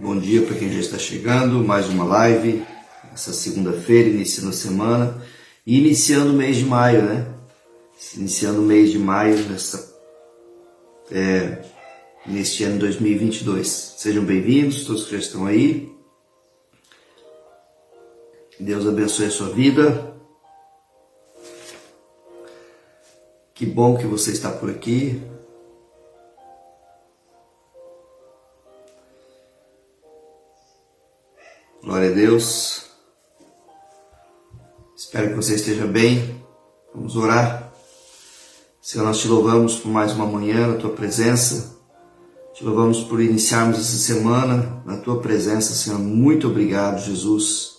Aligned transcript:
Bom 0.00 0.16
dia 0.16 0.46
para 0.46 0.54
quem 0.54 0.72
já 0.72 0.78
está 0.78 0.96
chegando, 0.96 1.64
mais 1.64 1.88
uma 1.88 2.04
live, 2.04 2.64
essa 3.12 3.32
segunda-feira, 3.32 4.08
iniciando 4.08 4.50
a 4.50 4.52
semana 4.52 5.20
e 5.66 5.76
iniciando 5.76 6.30
o 6.30 6.36
mês 6.36 6.56
de 6.56 6.64
maio, 6.64 7.02
né? 7.02 7.26
Iniciando 8.14 8.60
o 8.60 8.64
mês 8.64 8.92
de 8.92 8.98
maio 9.00 9.36
nessa, 9.48 9.92
é, 11.10 11.64
neste 12.24 12.62
ano 12.62 12.78
2022. 12.78 13.66
Sejam 13.98 14.24
bem-vindos, 14.24 14.84
todos 14.84 15.04
que 15.04 15.10
já 15.10 15.18
estão 15.18 15.46
aí. 15.46 15.92
Deus 18.60 18.86
abençoe 18.86 19.26
a 19.26 19.30
sua 19.32 19.48
vida. 19.48 20.16
Que 23.52 23.66
bom 23.66 23.96
que 23.96 24.06
você 24.06 24.30
está 24.30 24.48
por 24.48 24.70
aqui. 24.70 25.20
Glória 31.98 32.12
a 32.12 32.16
Deus. 32.16 32.82
Espero 34.96 35.30
que 35.30 35.34
você 35.34 35.56
esteja 35.56 35.84
bem. 35.84 36.40
Vamos 36.94 37.16
orar. 37.16 37.72
Senhor, 38.80 39.04
nós 39.04 39.18
te 39.18 39.26
louvamos 39.26 39.78
por 39.78 39.90
mais 39.90 40.12
uma 40.12 40.24
manhã 40.24 40.68
na 40.68 40.76
tua 40.76 40.90
presença. 40.90 41.76
Te 42.54 42.62
louvamos 42.62 43.00
por 43.02 43.20
iniciarmos 43.20 43.80
essa 43.80 43.96
semana 43.96 44.80
na 44.86 44.98
tua 44.98 45.18
presença, 45.18 45.74
Senhor. 45.74 45.98
Muito 45.98 46.46
obrigado, 46.46 47.04
Jesus. 47.04 47.72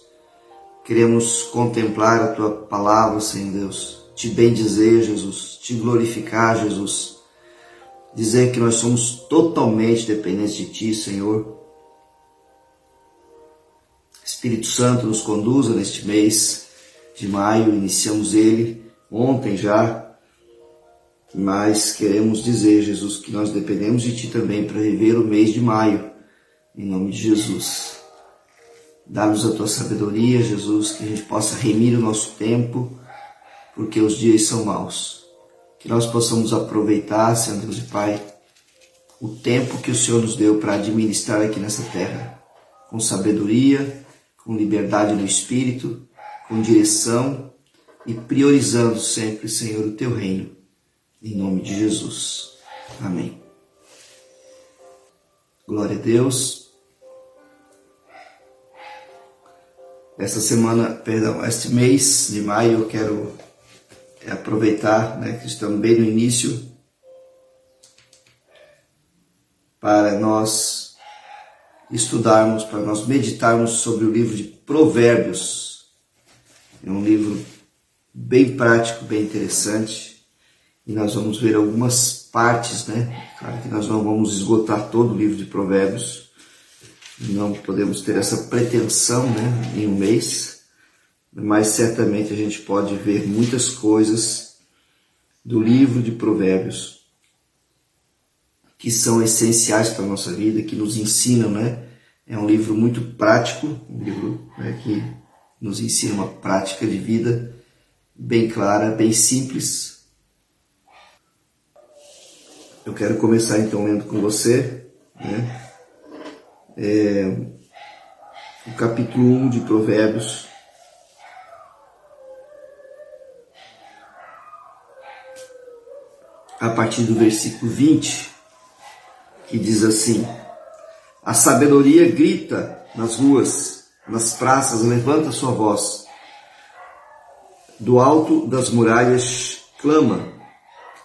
Queremos 0.83 1.43
contemplar 1.43 2.21
a 2.21 2.33
tua 2.33 2.49
palavra, 2.49 3.21
Senhor 3.21 3.53
Deus. 3.53 4.03
Te 4.17 4.27
bendizer, 4.27 5.01
Jesus. 5.01 5.59
Te 5.61 5.75
glorificar, 5.75 6.57
Jesus. 6.57 7.19
Dizer 8.13 8.51
que 8.51 8.59
nós 8.59 8.75
somos 8.75 9.11
totalmente 9.29 10.05
dependentes 10.05 10.55
de 10.55 10.65
ti, 10.65 10.93
Senhor 10.93 11.58
Espírito 14.29 14.67
Santo 14.67 15.07
nos 15.07 15.21
conduza 15.21 15.73
neste 15.73 16.05
mês 16.05 16.67
de 17.15 17.27
maio, 17.27 17.73
iniciamos 17.73 18.35
ele 18.35 18.85
ontem 19.11 19.57
já, 19.57 20.07
mas 21.33 21.93
queremos 21.93 22.43
dizer, 22.43 22.83
Jesus, 22.83 23.17
que 23.17 23.31
nós 23.31 23.49
dependemos 23.49 24.03
de 24.03 24.15
Ti 24.15 24.27
também 24.27 24.65
para 24.65 24.79
viver 24.79 25.17
o 25.17 25.25
mês 25.25 25.51
de 25.51 25.59
maio, 25.59 26.11
em 26.77 26.85
nome 26.85 27.11
de 27.11 27.17
Jesus. 27.17 27.97
Dá-nos 29.05 29.43
a 29.43 29.51
Tua 29.51 29.67
sabedoria, 29.67 30.43
Jesus, 30.43 30.91
que 30.91 31.03
a 31.03 31.07
gente 31.07 31.23
possa 31.23 31.57
remir 31.57 31.97
o 31.97 32.01
nosso 32.01 32.35
tempo, 32.35 32.99
porque 33.75 33.99
os 33.99 34.15
dias 34.15 34.43
são 34.43 34.63
maus. 34.63 35.25
Que 35.79 35.89
nós 35.89 36.05
possamos 36.05 36.53
aproveitar, 36.53 37.35
Senhor 37.35 37.59
Deus 37.61 37.79
e 37.79 37.81
Pai, 37.81 38.21
o 39.19 39.29
tempo 39.29 39.79
que 39.79 39.89
o 39.89 39.95
Senhor 39.95 40.21
nos 40.21 40.35
deu 40.35 40.59
para 40.59 40.75
administrar 40.75 41.41
aqui 41.41 41.59
nessa 41.59 41.81
terra, 41.91 42.39
com 42.91 42.99
sabedoria, 42.99 44.05
com 44.49 44.55
liberdade 44.55 45.13
no 45.13 45.23
espírito, 45.23 46.09
com 46.47 46.59
direção 46.59 47.53
e 48.03 48.15
priorizando 48.15 48.99
sempre, 48.99 49.47
Senhor, 49.47 49.85
o 49.85 49.91
teu 49.91 50.11
reino. 50.11 50.57
Em 51.21 51.35
nome 51.35 51.61
de 51.61 51.77
Jesus. 51.77 52.57
Amém. 52.99 53.39
Glória 55.67 55.95
a 55.95 56.01
Deus. 56.01 56.71
Essa 60.17 60.41
semana, 60.41 60.95
perdão, 60.95 61.45
este 61.45 61.69
mês 61.69 62.29
de 62.31 62.41
maio 62.41 62.79
eu 62.79 62.87
quero 62.87 63.37
aproveitar, 64.31 65.19
né, 65.19 65.37
que 65.37 65.45
estamos 65.45 65.79
bem 65.79 65.99
no 65.99 66.05
início, 66.05 66.59
para 69.79 70.17
nós 70.17 70.88
estudarmos, 71.91 72.63
para 72.63 72.79
nós 72.79 73.07
meditarmos 73.07 73.71
sobre 73.71 74.05
o 74.05 74.11
livro 74.11 74.35
de 74.35 74.43
Provérbios. 74.43 75.87
É 76.85 76.89
um 76.89 77.03
livro 77.03 77.43
bem 78.13 78.55
prático, 78.55 79.05
bem 79.05 79.23
interessante. 79.23 80.25
E 80.85 80.93
nós 80.93 81.15
vamos 81.15 81.39
ver 81.39 81.55
algumas 81.55 82.29
partes, 82.31 82.87
né? 82.87 83.29
Claro 83.39 83.61
que 83.61 83.67
nós 83.67 83.87
não 83.87 84.03
vamos 84.03 84.33
esgotar 84.33 84.89
todo 84.89 85.13
o 85.13 85.17
livro 85.17 85.35
de 85.35 85.45
Provérbios. 85.45 86.29
Não 87.19 87.53
podemos 87.53 88.01
ter 88.01 88.15
essa 88.15 88.47
pretensão, 88.47 89.29
né, 89.29 89.73
em 89.75 89.87
um 89.87 89.95
mês. 89.95 90.61
Mas 91.33 91.67
certamente 91.67 92.33
a 92.33 92.35
gente 92.35 92.59
pode 92.61 92.95
ver 92.95 93.27
muitas 93.27 93.69
coisas 93.69 94.57
do 95.43 95.61
livro 95.61 96.01
de 96.01 96.11
Provérbios 96.11 96.98
que 98.79 98.89
são 98.89 99.21
essenciais 99.21 99.89
para 99.89 100.05
a 100.05 100.07
nossa 100.07 100.31
vida, 100.31 100.63
que 100.63 100.73
nos 100.73 100.95
ensinam, 100.95 101.51
né? 101.51 101.83
É 102.25 102.37
um 102.37 102.47
livro 102.47 102.73
muito 102.73 103.01
prático, 103.17 103.67
um 103.89 104.01
livro 104.01 104.49
né, 104.57 104.79
que 104.81 105.03
nos 105.59 105.81
ensina 105.81 106.13
uma 106.13 106.27
prática 106.27 106.87
de 106.87 106.97
vida 106.97 107.53
bem 108.15 108.47
clara, 108.47 108.91
bem 108.91 109.11
simples. 109.11 110.05
Eu 112.85 112.93
quero 112.93 113.17
começar 113.17 113.59
então 113.59 113.83
lendo 113.83 114.05
com 114.05 114.21
você 114.21 114.85
né? 115.15 115.71
é, 116.77 117.25
o 118.65 118.75
capítulo 118.77 119.25
1 119.25 119.49
de 119.49 119.59
Provérbios. 119.61 120.47
A 126.61 126.69
partir 126.69 127.03
do 127.03 127.15
versículo 127.15 127.69
20 127.69 128.38
que 129.49 129.57
diz 129.57 129.83
assim: 129.83 130.27
A 131.23 131.33
sabedoria 131.33 132.09
grita 132.11 132.85
nas 132.95 133.15
ruas, 133.15 133.85
nas 134.07 134.33
praças, 134.33 134.81
levanta 134.81 135.31
sua 135.31 135.51
voz. 135.51 136.05
Do 137.79 137.99
alto 137.99 138.47
das 138.47 138.69
muralhas 138.69 139.63
clama 139.81 140.27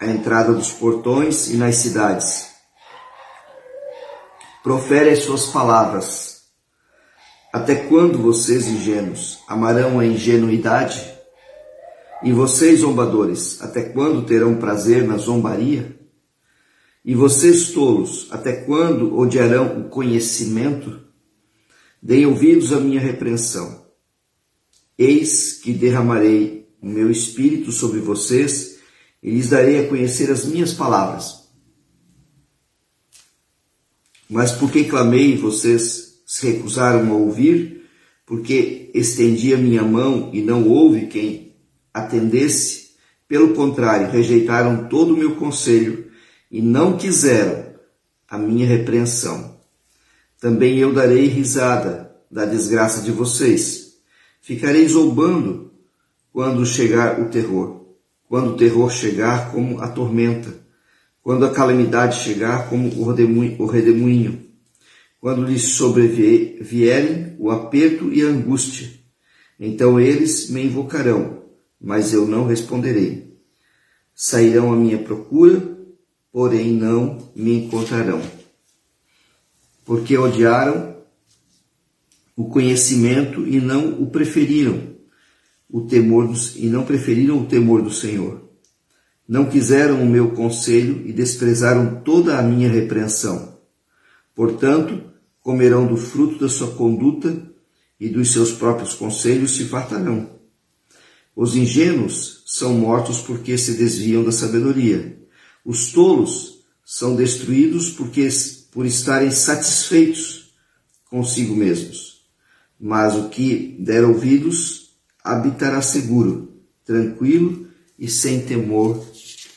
à 0.00 0.06
entrada 0.06 0.53
dos 0.53 0.71
portões 0.71 1.49
e 1.49 1.56
nas 1.56 1.77
cidades. 1.77 2.50
Profere 4.62 5.10
as 5.10 5.21
suas 5.21 5.47
palavras. 5.47 6.43
Até 7.53 7.77
quando 7.77 8.19
vocês 8.19 8.66
ingênuos 8.66 9.38
amarão 9.47 10.00
a 10.00 10.06
ingenuidade? 10.06 11.15
E 12.22 12.33
vocês, 12.33 12.81
zombadores, 12.81 13.62
até 13.62 13.83
quando 13.83 14.25
terão 14.25 14.56
prazer 14.56 15.06
na 15.06 15.19
zombaria? 15.19 16.03
E 17.04 17.15
vocês 17.15 17.72
tolos, 17.72 18.28
até 18.31 18.53
quando 18.53 19.19
odiarão 19.19 19.81
o 19.81 19.91
conhecimento? 19.91 21.03
Deem 22.03 22.25
ouvidos 22.25 22.72
à 22.72 22.81
minha 22.81 23.00
repreensão. 23.00 23.84
Eis 24.97 25.60
que 25.62 25.75
derramarei 25.75 26.66
o 26.81 26.88
meu 26.88 27.10
espírito 27.10 27.72
sobre 27.72 28.00
vocês 28.00 28.78
e 29.22 29.31
lhes 29.31 29.50
darei 29.50 29.84
a 29.84 29.88
conhecer 29.88 30.31
as 30.31 30.47
minhas 30.47 30.72
palavras. 30.72 31.44
Mas 34.31 34.53
porque 34.53 34.84
clamei 34.84 35.36
vocês 35.36 36.22
se 36.26 36.47
recusaram 36.47 37.10
a 37.10 37.16
ouvir, 37.16 37.86
porque 38.25 38.91
estendi 38.94 39.53
a 39.53 39.59
minha 39.59 39.82
mão 39.82 40.31
e 40.32 40.41
não 40.41 40.66
houve 40.66 41.06
quem 41.09 41.54
atendesse, 41.92 42.94
pelo 43.28 43.53
contrário, 43.54 44.10
rejeitaram 44.10 44.88
todo 44.88 45.12
o 45.12 45.16
meu 45.16 45.36
conselho 45.36 46.03
e 46.54 46.62
não 46.62 46.97
quiseram 46.97 47.75
a 48.28 48.38
minha 48.38 48.65
repreensão. 48.65 49.59
Também 50.41 50.78
eu 50.78 50.94
darei 50.94 51.26
risada 51.26 52.15
da 52.31 52.44
desgraça 52.44 53.03
de 53.03 53.10
vocês. 53.10 53.97
Ficarei 54.41 54.87
zombando 54.87 55.72
quando 56.32 56.65
chegar 56.65 57.20
o 57.20 57.28
terror. 57.28 57.87
Quando 58.28 58.53
o 58.53 58.56
terror 58.56 58.88
chegar 58.88 59.50
como 59.50 59.81
a 59.81 59.88
tormenta. 59.88 60.54
Quando 61.25 61.44
a 61.44 61.50
calamidade 61.50 62.20
chegar 62.20 62.71
como 62.71 62.88
o 62.88 63.66
redemoinho. 63.66 64.41
Quando 65.21 65.42
lhes 65.42 65.71
sobrevierem 65.71 67.34
o 67.36 67.51
aperto 67.51 68.12
e 68.12 68.22
a 68.22 68.27
angústia. 68.27 68.91
Então 69.59 69.98
eles 69.98 70.51
me 70.51 70.65
invocarão, 70.65 71.42
mas 71.80 72.12
eu 72.12 72.28
não 72.28 72.47
responderei. 72.47 73.41
Sairão 74.15 74.72
à 74.72 74.77
minha 74.77 74.98
procura 74.98 75.73
porém 76.34 76.72
não 76.72 77.31
me 77.36 77.65
encontrarão. 77.65 78.21
Porque 79.84 80.19
odiaram 80.19 80.97
o 82.34 82.47
conhecimento 82.47 83.47
e 83.47 83.60
não 83.60 84.03
o 84.03 84.10
preferiram, 84.10 84.97
o 85.71 85.83
temor 85.83 86.27
dos, 86.27 86.57
e 86.57 86.66
não 86.66 86.84
preferiram 86.84 87.39
o 87.39 87.47
temor 87.47 87.83
do 87.83 87.91
Senhor. 87.92 88.51
Não 89.28 89.48
quiseram 89.48 90.03
o 90.03 90.07
meu 90.07 90.33
conselho 90.33 91.07
e 91.07 91.13
desprezaram 91.13 92.03
toda 92.03 92.37
a 92.37 92.42
minha 92.42 92.69
repreensão. 92.69 93.57
Portanto, 94.34 95.04
comerão 95.41 95.87
do 95.87 95.97
fruto 95.97 96.41
da 96.41 96.48
sua 96.48 96.72
conduta 96.72 97.48
e 98.01 98.09
dos 98.09 98.33
seus 98.33 98.51
próprios 98.51 98.95
conselhos 98.95 99.53
se 99.53 99.66
fartarão. 99.66 100.30
Os 101.37 101.54
ingênuos 101.54 102.42
são 102.45 102.75
mortos 102.75 103.21
porque 103.21 103.57
se 103.57 103.75
desviam 103.75 104.25
da 104.25 104.33
sabedoria 104.33 105.22
os 105.65 105.93
tolos 105.93 106.59
são 106.84 107.16
destruídos 107.16 107.91
porque 107.91 108.28
por 108.71 108.84
estarem 108.84 109.31
satisfeitos 109.31 110.53
consigo 111.09 111.55
mesmos. 111.55 112.25
Mas 112.78 113.15
o 113.15 113.28
que 113.28 113.77
der 113.78 114.05
ouvidos 114.05 114.91
habitará 115.22 115.81
seguro, 115.81 116.53
tranquilo 116.84 117.69
e 117.99 118.09
sem 118.09 118.45
temor 118.45 119.05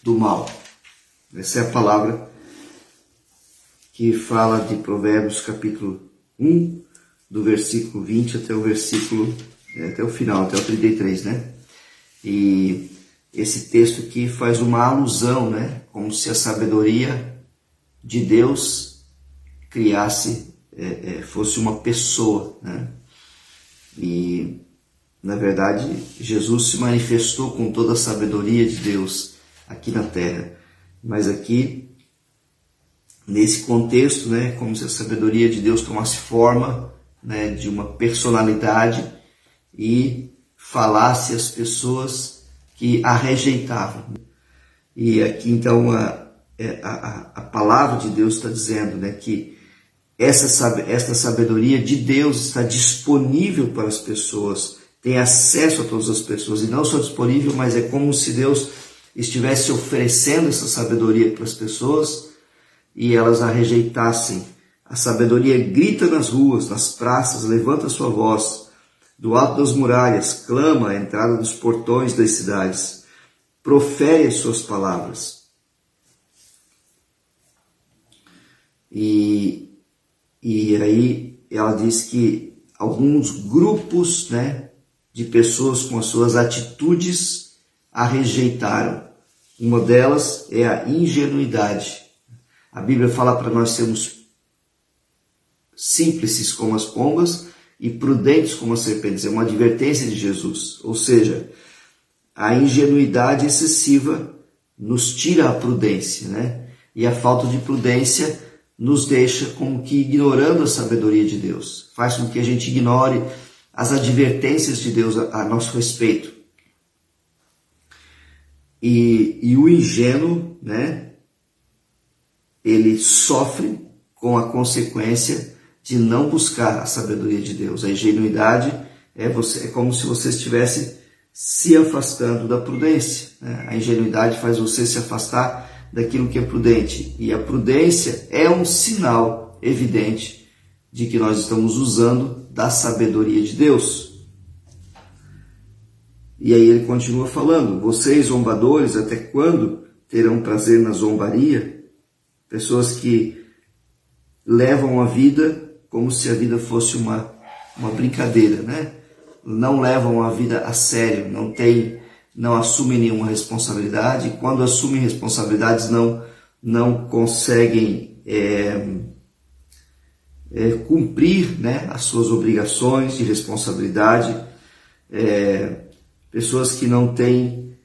do 0.03 0.17
mal. 0.17 0.49
Essa 1.35 1.59
é 1.59 1.61
a 1.63 1.71
palavra 1.71 2.31
que 3.91 4.13
fala 4.13 4.59
de 4.59 4.75
Provérbios 4.77 5.41
capítulo 5.41 6.09
1, 6.39 6.83
do 7.29 7.43
versículo 7.43 8.03
20 8.03 8.37
até 8.37 8.53
o 8.53 8.61
versículo, 8.61 9.35
é, 9.75 9.89
até 9.89 10.03
o 10.03 10.09
final, 10.09 10.43
até 10.43 10.55
o 10.55 10.63
33, 10.63 11.25
né? 11.25 11.53
E 12.23 12.89
esse 13.37 13.69
texto 13.69 14.01
aqui 14.01 14.27
faz 14.27 14.59
uma 14.59 14.83
alusão, 14.83 15.49
né? 15.49 15.83
Como 15.91 16.11
se 16.11 16.27
a 16.29 16.33
sabedoria 16.33 17.39
de 18.03 18.25
Deus 18.25 19.05
criasse, 19.69 20.55
é, 20.75 21.17
é, 21.17 21.21
fosse 21.21 21.59
uma 21.59 21.77
pessoa, 21.77 22.57
né? 22.63 22.87
E, 23.95 24.61
na 25.21 25.35
verdade, 25.35 25.87
Jesus 26.19 26.71
se 26.71 26.77
manifestou 26.77 27.51
com 27.51 27.71
toda 27.71 27.93
a 27.93 27.95
sabedoria 27.95 28.67
de 28.67 28.77
Deus 28.77 29.35
aqui 29.67 29.91
na 29.91 30.03
terra. 30.03 30.53
Mas 31.03 31.27
aqui, 31.27 31.89
nesse 33.27 33.63
contexto, 33.63 34.29
né, 34.29 34.51
como 34.53 34.75
se 34.75 34.83
a 34.83 34.89
sabedoria 34.89 35.49
de 35.49 35.61
Deus 35.61 35.81
tomasse 35.81 36.17
forma 36.17 36.93
né, 37.21 37.49
de 37.51 37.69
uma 37.69 37.85
personalidade 37.85 39.03
e 39.77 40.31
falasse 40.55 41.33
às 41.33 41.49
pessoas 41.49 42.36
que 42.77 43.01
a 43.03 43.17
rejeitavam. 43.17 44.05
E 44.95 45.21
aqui 45.21 45.51
então 45.51 45.91
a, 45.91 46.27
é, 46.57 46.79
a, 46.81 47.31
a 47.35 47.41
palavra 47.41 47.99
de 47.99 48.09
Deus 48.09 48.35
está 48.35 48.47
dizendo 48.47 48.95
né, 48.95 49.11
que 49.11 49.57
essa, 50.17 50.67
esta 50.87 51.13
sabedoria 51.13 51.81
de 51.81 51.97
Deus 51.97 52.47
está 52.47 52.63
disponível 52.63 53.67
para 53.67 53.87
as 53.87 53.97
pessoas, 53.97 54.77
tem 55.01 55.17
acesso 55.19 55.81
a 55.81 55.85
todas 55.85 56.09
as 56.09 56.21
pessoas, 56.21 56.61
e 56.61 56.67
não 56.67 56.83
só 56.83 56.97
disponível, 56.97 57.53
mas 57.53 57.75
é 57.75 57.81
como 57.81 58.13
se 58.13 58.31
Deus 58.31 58.69
estivesse 59.15 59.71
oferecendo 59.71 60.49
essa 60.49 60.67
sabedoria 60.67 61.31
para 61.31 61.43
as 61.43 61.53
pessoas 61.53 62.29
e 62.95 63.15
elas 63.15 63.41
a 63.41 63.51
rejeitassem. 63.51 64.45
A 64.85 64.95
sabedoria 64.95 65.57
grita 65.57 66.07
nas 66.07 66.29
ruas, 66.29 66.69
nas 66.69 66.93
praças, 66.93 67.43
levanta 67.43 67.89
sua 67.89 68.09
voz, 68.09 68.66
do 69.17 69.35
alto 69.35 69.61
das 69.61 69.73
muralhas, 69.73 70.45
clama 70.45 70.89
à 70.89 70.95
entrada 70.95 71.37
dos 71.37 71.53
portões 71.53 72.13
das 72.13 72.31
cidades, 72.31 73.05
profere 73.63 74.27
as 74.27 74.35
suas 74.35 74.61
palavras. 74.61 75.47
E, 78.91 79.77
e 80.41 80.75
aí 80.77 81.39
ela 81.49 81.73
diz 81.73 82.03
que 82.03 82.63
alguns 82.77 83.31
grupos 83.31 84.29
né, 84.29 84.69
de 85.11 85.25
pessoas 85.25 85.83
com 85.83 85.97
as 85.97 86.05
suas 86.05 86.35
atitudes 86.35 87.57
a 87.91 88.05
rejeitaram. 88.05 89.07
Uma 89.59 89.79
delas 89.79 90.47
é 90.51 90.67
a 90.67 90.87
ingenuidade. 90.87 92.05
A 92.71 92.81
Bíblia 92.81 93.09
fala 93.09 93.35
para 93.35 93.49
nós 93.49 93.71
sermos 93.71 94.27
simples 95.75 96.53
como 96.53 96.75
as 96.75 96.85
pombas 96.85 97.46
e 97.79 97.89
prudentes 97.89 98.53
como 98.53 98.73
as 98.73 98.81
serpentes. 98.81 99.25
É 99.25 99.29
uma 99.29 99.43
advertência 99.43 100.07
de 100.07 100.15
Jesus. 100.15 100.79
Ou 100.83 100.95
seja, 100.95 101.49
a 102.35 102.55
ingenuidade 102.55 103.45
excessiva 103.45 104.35
nos 104.77 105.13
tira 105.13 105.49
a 105.49 105.53
prudência, 105.53 106.27
né? 106.27 106.67
E 106.95 107.05
a 107.05 107.11
falta 107.13 107.47
de 107.47 107.57
prudência 107.59 108.39
nos 108.77 109.05
deixa 109.05 109.47
como 109.51 109.83
que 109.83 110.01
ignorando 110.01 110.63
a 110.63 110.67
sabedoria 110.67 111.25
de 111.25 111.37
Deus. 111.37 111.91
Faz 111.95 112.17
com 112.17 112.29
que 112.29 112.39
a 112.39 112.43
gente 112.43 112.69
ignore 112.69 113.21
as 113.73 113.91
advertências 113.91 114.79
de 114.79 114.91
Deus 114.91 115.17
a, 115.17 115.45
nosso 115.45 115.75
respeito. 115.75 116.33
E, 118.81 119.39
e 119.41 119.57
o 119.57 119.67
ingênuo, 119.67 120.57
né, 120.61 121.13
ele 122.63 122.99
sofre 122.99 123.79
com 124.13 124.37
a 124.37 124.51
consequência 124.51 125.56
de 125.87 125.97
não 125.97 126.29
buscar 126.29 126.79
a 126.79 126.85
sabedoria 126.85 127.39
de 127.39 127.53
Deus. 127.53 127.85
A 127.85 127.89
ingenuidade 127.89 128.73
é, 129.15 129.29
você, 129.29 129.67
é 129.67 129.71
como 129.71 129.93
se 129.93 130.05
você 130.05 130.27
estivesse 130.27 130.97
se 131.31 131.77
afastando 131.77 132.45
da 132.45 132.59
prudência. 132.59 133.29
Né? 133.39 133.67
A 133.69 133.75
ingenuidade 133.77 134.37
faz 134.41 134.57
você 134.57 134.85
se 134.85 134.97
afastar 134.97 135.89
daquilo 135.93 136.27
que 136.27 136.39
é 136.39 136.41
prudente. 136.41 137.15
E 137.17 137.31
a 137.31 137.39
prudência 137.39 138.27
é 138.31 138.49
um 138.49 138.65
sinal 138.65 139.57
evidente 139.61 140.49
de 140.91 141.05
que 141.05 141.17
nós 141.17 141.39
estamos 141.39 141.77
usando 141.77 142.49
da 142.51 142.69
sabedoria 142.69 143.41
de 143.41 143.53
Deus. 143.53 144.27
E 146.37 146.53
aí 146.53 146.69
ele 146.69 146.85
continua 146.85 147.27
falando: 147.27 147.79
Vocês, 147.79 148.25
zombadores, 148.25 148.97
até 148.97 149.15
quando 149.15 149.85
terão 150.09 150.41
prazer 150.41 150.81
na 150.81 150.91
zombaria? 150.91 151.81
Pessoas 152.49 152.99
que 152.99 153.41
levam 154.45 154.99
a 154.99 155.05
vida 155.05 155.66
como 155.89 156.11
se 156.11 156.29
a 156.29 156.33
vida 156.33 156.57
fosse 156.57 156.97
uma, 156.97 157.31
uma 157.77 157.91
brincadeira, 157.91 158.61
né? 158.61 158.91
Não 159.43 159.79
levam 159.79 160.21
a 160.21 160.29
vida 160.29 160.59
a 160.59 160.73
sério, 160.73 161.29
não 161.29 161.51
tem, 161.51 161.99
não 162.35 162.55
assumem 162.55 162.99
nenhuma 162.99 163.27
responsabilidade. 163.27 164.37
Quando 164.39 164.61
assumem 164.61 165.01
responsabilidades, 165.01 165.89
não, 165.89 166.23
não 166.61 167.07
conseguem 167.07 168.21
é, 168.25 168.85
é, 170.51 170.71
cumprir 170.87 171.59
né, 171.59 171.87
as 171.89 172.03
suas 172.03 172.27
obrigações 172.27 173.17
de 173.17 173.23
responsabilidade. 173.23 174.35
É, 175.09 175.83
pessoas 176.29 176.75
que 176.75 176.87
não 176.87 177.13
têm 177.13 177.77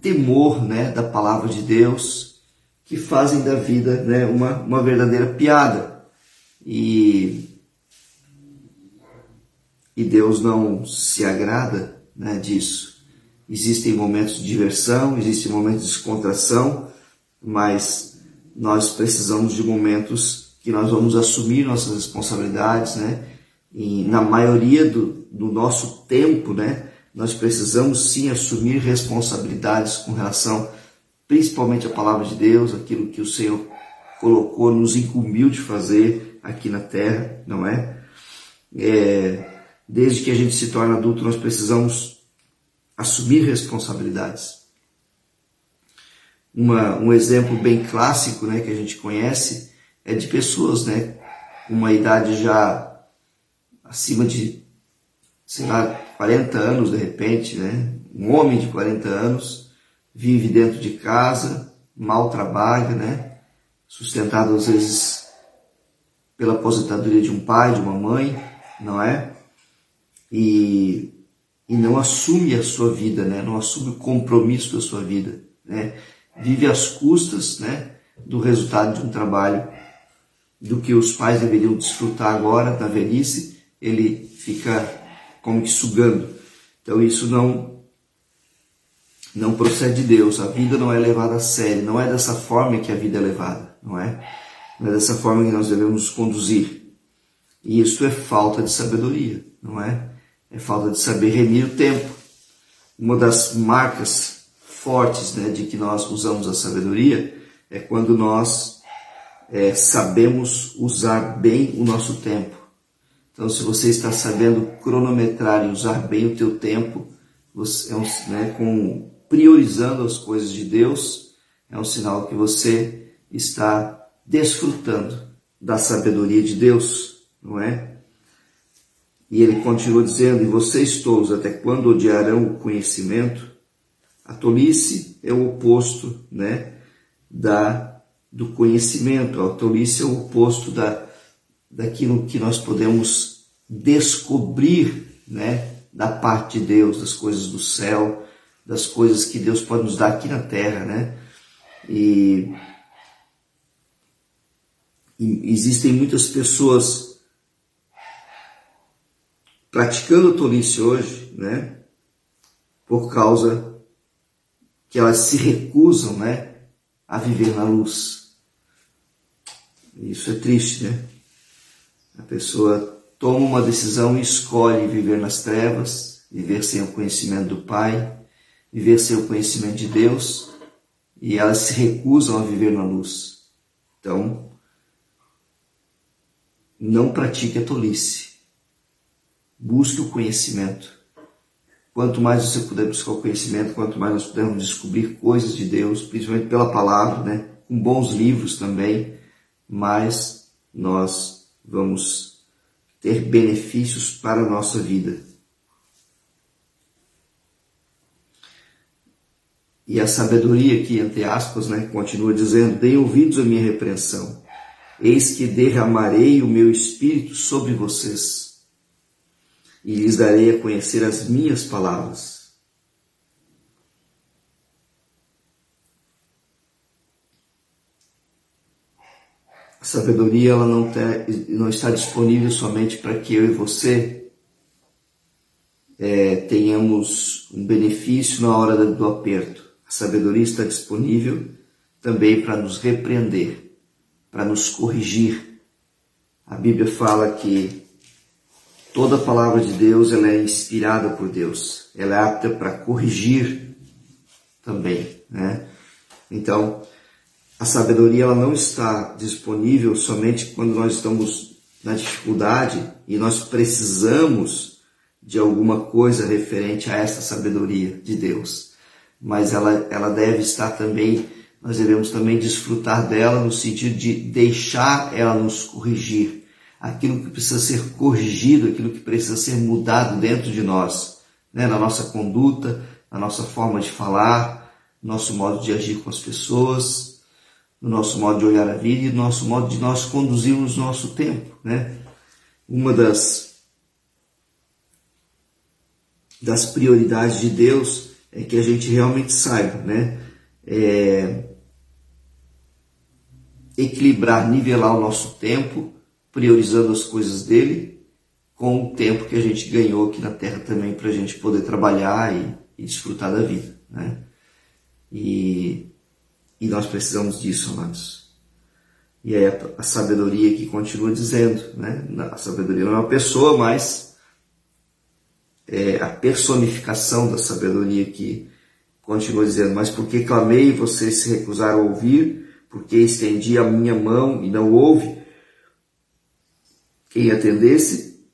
temor 0.00 0.64
né, 0.64 0.92
da 0.92 1.02
palavra 1.02 1.48
de 1.48 1.62
Deus, 1.62 2.40
que 2.84 2.96
fazem 2.96 3.42
da 3.42 3.54
vida 3.54 4.02
né, 4.02 4.24
uma, 4.24 4.60
uma 4.60 4.82
verdadeira 4.82 5.26
piada. 5.26 6.04
E, 6.64 7.47
e 9.98 10.04
Deus 10.04 10.40
não 10.40 10.86
se 10.86 11.24
agrada 11.24 12.00
né, 12.14 12.38
disso. 12.38 12.98
Existem 13.48 13.94
momentos 13.94 14.36
de 14.36 14.46
diversão, 14.46 15.18
existem 15.18 15.50
momentos 15.50 15.82
de 15.82 15.88
descontração, 15.88 16.86
mas 17.42 18.20
nós 18.54 18.90
precisamos 18.90 19.54
de 19.54 19.64
momentos 19.64 20.56
que 20.62 20.70
nós 20.70 20.88
vamos 20.88 21.16
assumir 21.16 21.64
nossas 21.64 21.94
responsabilidades, 21.94 22.94
né? 22.94 23.24
E 23.74 24.04
na 24.04 24.22
maioria 24.22 24.88
do, 24.88 25.26
do 25.32 25.50
nosso 25.50 26.04
tempo, 26.06 26.54
né? 26.54 26.90
nós 27.12 27.34
precisamos 27.34 28.12
sim 28.12 28.30
assumir 28.30 28.78
responsabilidades 28.78 29.96
com 29.96 30.12
relação 30.12 30.70
principalmente 31.26 31.88
à 31.88 31.90
palavra 31.90 32.24
de 32.24 32.36
Deus, 32.36 32.72
aquilo 32.72 33.08
que 33.08 33.20
o 33.20 33.26
Senhor 33.26 33.66
colocou, 34.20 34.72
nos 34.72 34.94
incumbiu 34.94 35.50
de 35.50 35.58
fazer 35.58 36.38
aqui 36.40 36.68
na 36.68 36.78
terra, 36.78 37.42
não 37.48 37.66
é? 37.66 37.96
é 38.76 39.57
desde 39.88 40.22
que 40.22 40.30
a 40.30 40.34
gente 40.34 40.54
se 40.54 40.70
torna 40.70 40.96
adulto, 40.96 41.24
nós 41.24 41.36
precisamos 41.36 42.18
assumir 42.96 43.44
responsabilidades. 43.44 44.66
Uma, 46.54 46.96
um 46.98 47.12
exemplo 47.12 47.56
bem 47.56 47.84
clássico 47.84 48.46
né, 48.46 48.60
que 48.60 48.70
a 48.70 48.74
gente 48.74 48.96
conhece 48.96 49.72
é 50.04 50.14
de 50.14 50.26
pessoas 50.26 50.84
né, 50.84 51.16
com 51.66 51.74
uma 51.74 51.92
idade 51.92 52.42
já 52.42 53.00
acima 53.84 54.24
de, 54.24 54.64
sei 55.46 55.66
lá, 55.66 55.86
40 56.16 56.58
anos 56.58 56.90
de 56.90 56.96
repente, 56.96 57.56
né? 57.56 57.94
Um 58.14 58.34
homem 58.34 58.58
de 58.58 58.66
40 58.66 59.08
anos 59.08 59.70
vive 60.14 60.48
dentro 60.48 60.80
de 60.80 60.90
casa, 60.94 61.72
mal 61.96 62.28
trabalha, 62.28 62.88
né? 62.88 63.38
Sustentado 63.86 64.54
às 64.54 64.66
vezes 64.66 65.28
pela 66.36 66.54
aposentadoria 66.54 67.22
de 67.22 67.30
um 67.30 67.40
pai, 67.40 67.74
de 67.74 67.80
uma 67.80 67.92
mãe, 67.92 68.36
não 68.80 69.00
é? 69.00 69.37
E, 70.30 71.12
e 71.68 71.76
não 71.76 71.98
assume 71.98 72.54
a 72.54 72.62
sua 72.62 72.92
vida, 72.92 73.24
né? 73.24 73.42
Não 73.42 73.56
assume 73.56 73.90
o 73.90 73.96
compromisso 73.96 74.74
da 74.74 74.80
sua 74.80 75.02
vida, 75.02 75.42
né? 75.64 75.94
Vive 76.40 76.66
às 76.66 76.88
custas, 76.88 77.58
né? 77.58 77.92
Do 78.26 78.40
resultado 78.40 79.00
de 79.00 79.06
um 79.06 79.10
trabalho 79.10 79.66
do 80.60 80.80
que 80.80 80.92
os 80.92 81.12
pais 81.12 81.40
deveriam 81.40 81.74
desfrutar 81.74 82.34
agora 82.34 82.78
na 82.78 82.88
velhice, 82.88 83.58
ele 83.80 84.26
fica 84.26 84.86
como 85.40 85.62
que 85.62 85.70
sugando. 85.70 86.28
Então 86.82 87.02
isso 87.02 87.26
não 87.26 87.78
não 89.34 89.54
procede 89.54 90.02
de 90.02 90.08
Deus. 90.08 90.40
A 90.40 90.48
vida 90.48 90.76
não 90.76 90.92
é 90.92 90.98
levada 90.98 91.36
a 91.36 91.40
sério. 91.40 91.82
Não 91.82 92.00
é 92.00 92.10
dessa 92.10 92.34
forma 92.34 92.80
que 92.80 92.90
a 92.90 92.96
vida 92.96 93.18
é 93.18 93.20
levada, 93.20 93.76
não 93.82 93.98
é? 93.98 94.26
Não 94.80 94.90
é 94.90 94.94
dessa 94.94 95.14
forma 95.14 95.44
que 95.44 95.52
nós 95.52 95.68
devemos 95.68 96.10
conduzir. 96.10 96.94
E 97.62 97.80
isso 97.80 98.04
é 98.04 98.10
falta 98.10 98.62
de 98.62 98.70
sabedoria, 98.70 99.44
não 99.62 99.80
é? 99.80 100.07
É 100.50 100.58
falta 100.58 100.90
de 100.90 100.98
saber 100.98 101.30
remir 101.30 101.66
o 101.66 101.76
tempo. 101.76 102.08
Uma 102.98 103.16
das 103.16 103.54
marcas 103.54 104.46
fortes 104.62 105.34
né, 105.34 105.50
de 105.50 105.64
que 105.64 105.76
nós 105.76 106.10
usamos 106.10 106.48
a 106.48 106.54
sabedoria 106.54 107.36
é 107.70 107.78
quando 107.78 108.16
nós 108.16 108.80
é, 109.50 109.74
sabemos 109.74 110.74
usar 110.76 111.38
bem 111.38 111.74
o 111.76 111.84
nosso 111.84 112.16
tempo. 112.16 112.56
Então, 113.32 113.48
se 113.48 113.62
você 113.62 113.90
está 113.90 114.10
sabendo 114.10 114.78
cronometrar 114.82 115.64
e 115.64 115.70
usar 115.70 116.08
bem 116.08 116.26
o 116.26 116.36
teu 116.36 116.58
tempo, 116.58 117.06
você, 117.54 117.92
é 117.92 117.96
um, 117.96 118.02
né, 118.30 118.54
com, 118.56 119.10
priorizando 119.28 120.02
as 120.02 120.18
coisas 120.18 120.50
de 120.50 120.64
Deus, 120.64 121.34
é 121.70 121.78
um 121.78 121.84
sinal 121.84 122.26
que 122.26 122.34
você 122.34 123.12
está 123.30 124.08
desfrutando 124.26 125.28
da 125.60 125.78
sabedoria 125.78 126.42
de 126.42 126.54
Deus, 126.54 127.28
não 127.42 127.60
é? 127.60 127.97
E 129.30 129.42
ele 129.42 129.60
continua 129.62 130.02
dizendo: 130.02 130.42
E 130.42 130.46
vocês 130.46 131.02
todos, 131.02 131.30
até 131.30 131.50
quando 131.50 131.90
odiarão 131.90 132.44
o 132.44 132.58
conhecimento? 132.58 133.50
A 134.24 134.34
tolice 134.34 135.18
é 135.22 135.32
o 135.32 135.48
oposto, 135.48 136.26
né, 136.30 136.74
da 137.30 138.02
do 138.30 138.48
conhecimento. 138.48 139.40
A 139.42 139.54
tolice 139.54 140.02
é 140.02 140.04
o 140.04 140.24
oposto 140.24 140.70
da 140.70 141.06
daquilo 141.70 142.26
que 142.26 142.38
nós 142.38 142.58
podemos 142.58 143.46
descobrir, 143.68 145.20
né, 145.28 145.76
da 145.92 146.08
parte 146.08 146.58
de 146.58 146.64
Deus, 146.64 147.00
das 147.00 147.12
coisas 147.12 147.48
do 147.48 147.58
céu, 147.58 148.26
das 148.64 148.86
coisas 148.86 149.26
que 149.26 149.38
Deus 149.38 149.60
pode 149.60 149.84
nos 149.84 149.96
dar 149.96 150.08
aqui 150.08 150.28
na 150.28 150.40
terra, 150.40 150.84
né? 150.84 151.18
E, 151.88 152.54
e 155.18 155.52
existem 155.52 155.92
muitas 155.92 156.28
pessoas 156.28 157.07
praticando 159.70 160.36
tolice 160.36 160.80
hoje, 160.80 161.34
né? 161.36 161.78
Por 162.86 163.12
causa 163.12 163.78
que 164.88 164.98
elas 164.98 165.18
se 165.18 165.36
recusam, 165.36 166.14
né, 166.14 166.56
a 167.06 167.18
viver 167.18 167.54
na 167.54 167.64
luz. 167.64 168.36
Isso 169.94 170.30
é 170.30 170.34
triste, 170.34 170.84
né? 170.84 171.04
A 172.18 172.22
pessoa 172.22 173.04
toma 173.18 173.38
uma 173.38 173.62
decisão 173.62 174.16
e 174.16 174.22
escolhe 174.22 174.86
viver 174.86 175.18
nas 175.18 175.42
trevas, 175.42 176.22
viver 176.30 176.62
sem 176.62 176.82
o 176.82 176.92
conhecimento 176.92 177.48
do 177.48 177.62
Pai, 177.62 178.18
viver 178.72 178.98
sem 178.98 179.16
o 179.16 179.26
conhecimento 179.26 179.76
de 179.76 179.88
Deus, 179.88 180.50
e 181.20 181.38
elas 181.38 181.58
se 181.58 181.72
recusam 181.74 182.38
a 182.38 182.44
viver 182.44 182.70
na 182.70 182.84
luz. 182.84 183.48
Então, 183.98 184.52
não 186.78 187.12
pratique 187.12 187.58
a 187.58 187.64
tolice. 187.64 188.27
Busque 189.58 190.00
o 190.00 190.08
conhecimento. 190.08 190.96
Quanto 191.92 192.20
mais 192.20 192.44
você 192.44 192.60
puder 192.60 192.86
buscar 192.86 193.10
o 193.10 193.20
conhecimento, 193.20 193.74
quanto 193.74 193.98
mais 193.98 194.12
nós 194.12 194.26
pudermos 194.26 194.68
descobrir 194.68 195.16
coisas 195.16 195.56
de 195.56 195.64
Deus, 195.64 196.02
principalmente 196.02 196.46
pela 196.46 196.70
palavra, 196.70 197.24
né? 197.24 197.48
com 197.66 197.76
bons 197.76 198.12
livros 198.12 198.56
também, 198.56 199.18
mais 199.68 200.52
nós 200.72 201.48
vamos 201.64 202.44
ter 203.00 203.22
benefícios 203.22 204.16
para 204.16 204.42
a 204.42 204.48
nossa 204.48 204.78
vida. 204.78 205.18
E 209.84 209.98
a 210.00 210.06
sabedoria 210.06 210.80
aqui, 210.80 211.00
entre 211.00 211.24
aspas, 211.24 211.68
né, 211.68 211.86
continua 211.86 212.32
dizendo: 212.32 212.78
Deem 212.78 212.98
ouvidos 212.98 213.38
à 213.38 213.42
minha 213.42 213.62
repreensão. 213.62 214.44
Eis 215.00 215.36
que 215.36 215.46
derramarei 215.46 216.42
o 216.42 216.46
meu 216.46 216.70
espírito 216.70 217.34
sobre 217.34 217.72
vocês 217.72 218.47
e 219.88 219.94
lhes 219.94 220.18
darei 220.18 220.50
a 220.50 220.58
conhecer 220.60 221.02
as 221.02 221.30
minhas 221.30 221.64
palavras. 221.64 222.52
A 229.80 229.84
sabedoria 229.86 230.50
ela 230.50 230.66
não, 230.66 230.92
tem, 230.92 231.46
não 231.48 231.70
está 231.70 231.90
disponível 231.90 232.50
somente 232.50 232.98
para 232.98 233.18
que 233.18 233.34
eu 233.34 233.46
e 233.46 233.54
você 233.54 234.30
é, 235.98 236.36
tenhamos 236.36 237.50
um 237.54 237.66
benefício 237.66 238.42
na 238.42 238.54
hora 238.54 238.84
do 238.84 239.06
aperto. 239.06 239.72
A 239.86 239.90
sabedoria 239.90 240.42
está 240.42 240.64
disponível 240.64 241.48
também 242.02 242.42
para 242.42 242.58
nos 242.58 242.76
repreender, 242.76 243.78
para 244.30 244.44
nos 244.44 244.68
corrigir. 244.68 245.62
A 246.46 246.56
Bíblia 246.56 246.86
fala 246.86 247.32
que 247.32 247.87
toda 248.92 249.16
a 249.16 249.20
palavra 249.20 249.60
de 249.60 249.72
Deus 249.72 250.12
ela 250.12 250.28
é 250.28 250.42
inspirada 250.42 251.10
por 251.10 251.28
Deus, 251.28 251.88
ela 251.94 252.16
é 252.16 252.18
apta 252.18 252.50
para 252.50 252.78
corrigir 252.78 253.76
também, 254.62 255.22
né? 255.30 255.66
Então, 256.30 256.82
a 257.58 257.64
sabedoria 257.64 258.24
ela 258.24 258.34
não 258.34 258.52
está 258.52 259.14
disponível 259.18 259.96
somente 259.96 260.46
quando 260.46 260.74
nós 260.74 260.94
estamos 260.94 261.58
na 261.82 261.94
dificuldade 261.94 262.82
e 263.06 263.16
nós 263.16 263.40
precisamos 263.40 264.78
de 265.22 265.38
alguma 265.38 265.80
coisa 265.80 266.26
referente 266.26 266.90
a 266.90 266.96
essa 266.96 267.20
sabedoria 267.20 268.00
de 268.02 268.14
Deus. 268.14 268.72
Mas 269.20 269.52
ela, 269.52 269.86
ela 269.90 270.08
deve 270.08 270.38
estar 270.38 270.70
também, 270.70 271.26
nós 271.60 271.78
devemos 271.78 272.10
também 272.10 272.38
desfrutar 272.38 273.08
dela 273.08 273.40
no 273.40 273.50
sentido 273.50 273.96
de 273.96 274.14
deixar 274.14 275.12
ela 275.14 275.34
nos 275.34 275.64
corrigir. 275.64 276.37
Aquilo 276.80 277.24
que 277.24 277.30
precisa 277.30 277.58
ser 277.58 277.92
corrigido, 277.94 278.68
aquilo 278.68 278.90
que 278.90 279.00
precisa 279.00 279.36
ser 279.36 279.56
mudado 279.56 280.20
dentro 280.20 280.50
de 280.50 280.62
nós, 280.62 281.18
né? 281.52 281.66
na 281.66 281.78
nossa 281.78 282.04
conduta, 282.04 282.82
na 283.10 283.18
nossa 283.18 283.42
forma 283.42 283.80
de 283.80 283.90
falar, 283.90 284.72
nosso 285.02 285.34
modo 285.34 285.62
de 285.62 285.72
agir 285.72 286.00
com 286.00 286.10
as 286.10 286.18
pessoas, 286.18 287.20
no 287.80 287.88
nosso 287.88 288.18
modo 288.18 288.40
de 288.40 288.44
olhar 288.44 288.68
a 288.68 288.74
vida 288.74 289.06
e 289.06 289.10
no 289.10 289.22
nosso 289.22 289.44
modo 289.44 289.68
de 289.68 289.78
nós 289.78 290.06
conduzirmos 290.06 290.76
nosso 290.76 291.14
tempo, 291.14 291.56
né? 291.62 291.98
Uma 292.68 292.92
das 292.92 293.48
das 296.40 296.66
prioridades 296.66 297.40
de 297.40 297.50
Deus 297.50 298.10
é 298.30 298.44
que 298.44 298.58
a 298.58 298.62
gente 298.62 298.88
realmente 298.88 299.32
saiba, 299.32 299.78
né? 299.82 300.20
É, 300.66 301.48
equilibrar, 303.76 304.48
nivelar 304.48 304.96
o 304.96 305.00
nosso 305.00 305.34
tempo, 305.36 305.92
priorizando 306.38 306.92
as 306.92 307.02
coisas 307.02 307.42
dele, 307.42 308.06
com 308.54 308.84
o 308.84 308.94
tempo 308.94 309.24
que 309.24 309.34
a 309.34 309.40
gente 309.40 309.68
ganhou 309.70 310.08
aqui 310.08 310.20
na 310.20 310.30
Terra 310.30 310.60
também 310.60 310.94
para 310.94 311.08
a 311.08 311.12
gente 311.12 311.34
poder 311.40 311.62
trabalhar 311.62 312.32
e, 312.32 312.54
e 312.80 312.84
desfrutar 312.86 313.32
da 313.32 313.42
vida, 313.42 313.76
né? 313.90 314.18
E 315.10 315.86
e 316.60 316.66
nós 316.66 316.86
precisamos 316.86 317.40
disso, 317.40 317.72
amados. 317.72 318.32
E 319.24 319.34
aí 319.34 319.46
a, 319.46 319.58
a 319.78 319.82
sabedoria 319.82 320.56
que 320.56 320.66
continua 320.66 321.12
dizendo, 321.12 321.62
né? 321.76 322.06
A 322.32 322.36
sabedoria 322.36 322.84
não 322.84 322.92
é 322.92 322.98
uma 323.00 323.08
pessoa, 323.08 323.58
mas 323.58 324.16
é 325.66 325.96
a 325.96 326.08
personificação 326.08 327.30
da 327.30 327.38
sabedoria 327.38 328.04
que 328.04 328.48
continua 329.02 329.44
dizendo, 329.44 329.74
mas 329.74 329.90
porque 329.90 330.24
clamei 330.24 330.68
e 330.68 330.72
vocês 330.72 331.22
se 331.22 331.30
recusaram 331.30 331.80
a 331.80 331.82
ouvir, 331.82 332.48
porque 332.70 332.96
estendi 332.96 333.58
a 333.58 333.64
minha 333.64 333.94
mão 333.94 334.44
e 334.44 334.50
não 334.50 334.72
houve 334.72 335.17
quem 337.08 337.30
atendesse, 337.30 338.26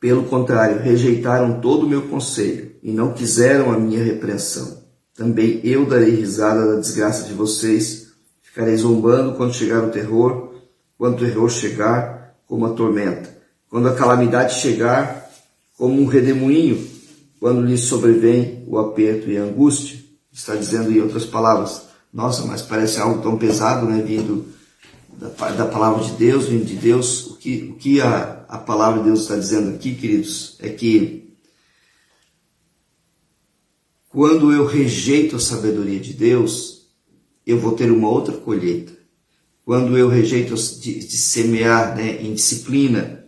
pelo 0.00 0.24
contrário, 0.24 0.80
rejeitaram 0.80 1.60
todo 1.60 1.84
o 1.84 1.88
meu 1.88 2.08
conselho 2.08 2.72
e 2.82 2.90
não 2.90 3.12
quiseram 3.12 3.70
a 3.70 3.78
minha 3.78 4.02
repreensão. 4.02 4.82
Também 5.14 5.60
eu 5.62 5.84
darei 5.84 6.10
risada 6.10 6.66
da 6.66 6.80
desgraça 6.80 7.24
de 7.28 7.34
vocês, 7.34 8.08
ficarei 8.40 8.76
zombando 8.76 9.34
quando 9.34 9.52
chegar 9.52 9.84
o 9.84 9.90
terror, 9.90 10.54
quando 10.96 11.16
o 11.16 11.26
terror 11.26 11.50
chegar, 11.50 12.34
como 12.46 12.64
a 12.64 12.70
tormenta, 12.70 13.36
quando 13.68 13.88
a 13.88 13.94
calamidade 13.94 14.60
chegar, 14.60 15.30
como 15.76 16.00
um 16.00 16.06
redemoinho, 16.06 16.88
quando 17.38 17.62
lhes 17.62 17.82
sobrevém 17.82 18.64
o 18.66 18.78
aperto 18.78 19.30
e 19.30 19.36
a 19.36 19.42
angústia. 19.42 19.98
Está 20.32 20.54
dizendo 20.54 20.90
em 20.90 21.00
outras 21.00 21.26
palavras, 21.26 21.82
nossa, 22.12 22.44
mas 22.44 22.62
parece 22.62 23.00
algo 23.00 23.22
tão 23.22 23.36
pesado, 23.36 23.86
né, 23.86 24.02
vindo 24.02 24.46
da, 25.20 25.50
da 25.50 25.66
palavra 25.66 26.02
de 26.02 26.12
Deus, 26.12 26.46
vindo 26.46 26.64
de 26.64 26.76
Deus. 26.76 27.26
O 27.26 27.36
que, 27.36 27.70
o 27.70 27.74
que 27.76 28.00
a, 28.00 28.44
a 28.48 28.56
palavra 28.56 29.00
de 29.00 29.06
Deus 29.06 29.20
está 29.20 29.36
dizendo 29.36 29.74
aqui, 29.74 29.94
queridos, 29.94 30.56
é 30.60 30.70
que 30.70 31.34
quando 34.08 34.50
eu 34.50 34.64
rejeito 34.64 35.36
a 35.36 35.40
sabedoria 35.40 36.00
de 36.00 36.14
Deus, 36.14 36.88
eu 37.46 37.58
vou 37.58 37.72
ter 37.72 37.92
uma 37.92 38.08
outra 38.08 38.36
colheita. 38.36 38.98
Quando 39.64 39.96
eu 39.96 40.08
rejeito 40.08 40.54
de, 40.54 40.98
de 40.98 41.16
semear 41.16 41.94
né, 41.94 42.20
em 42.22 42.34
disciplina, 42.34 43.26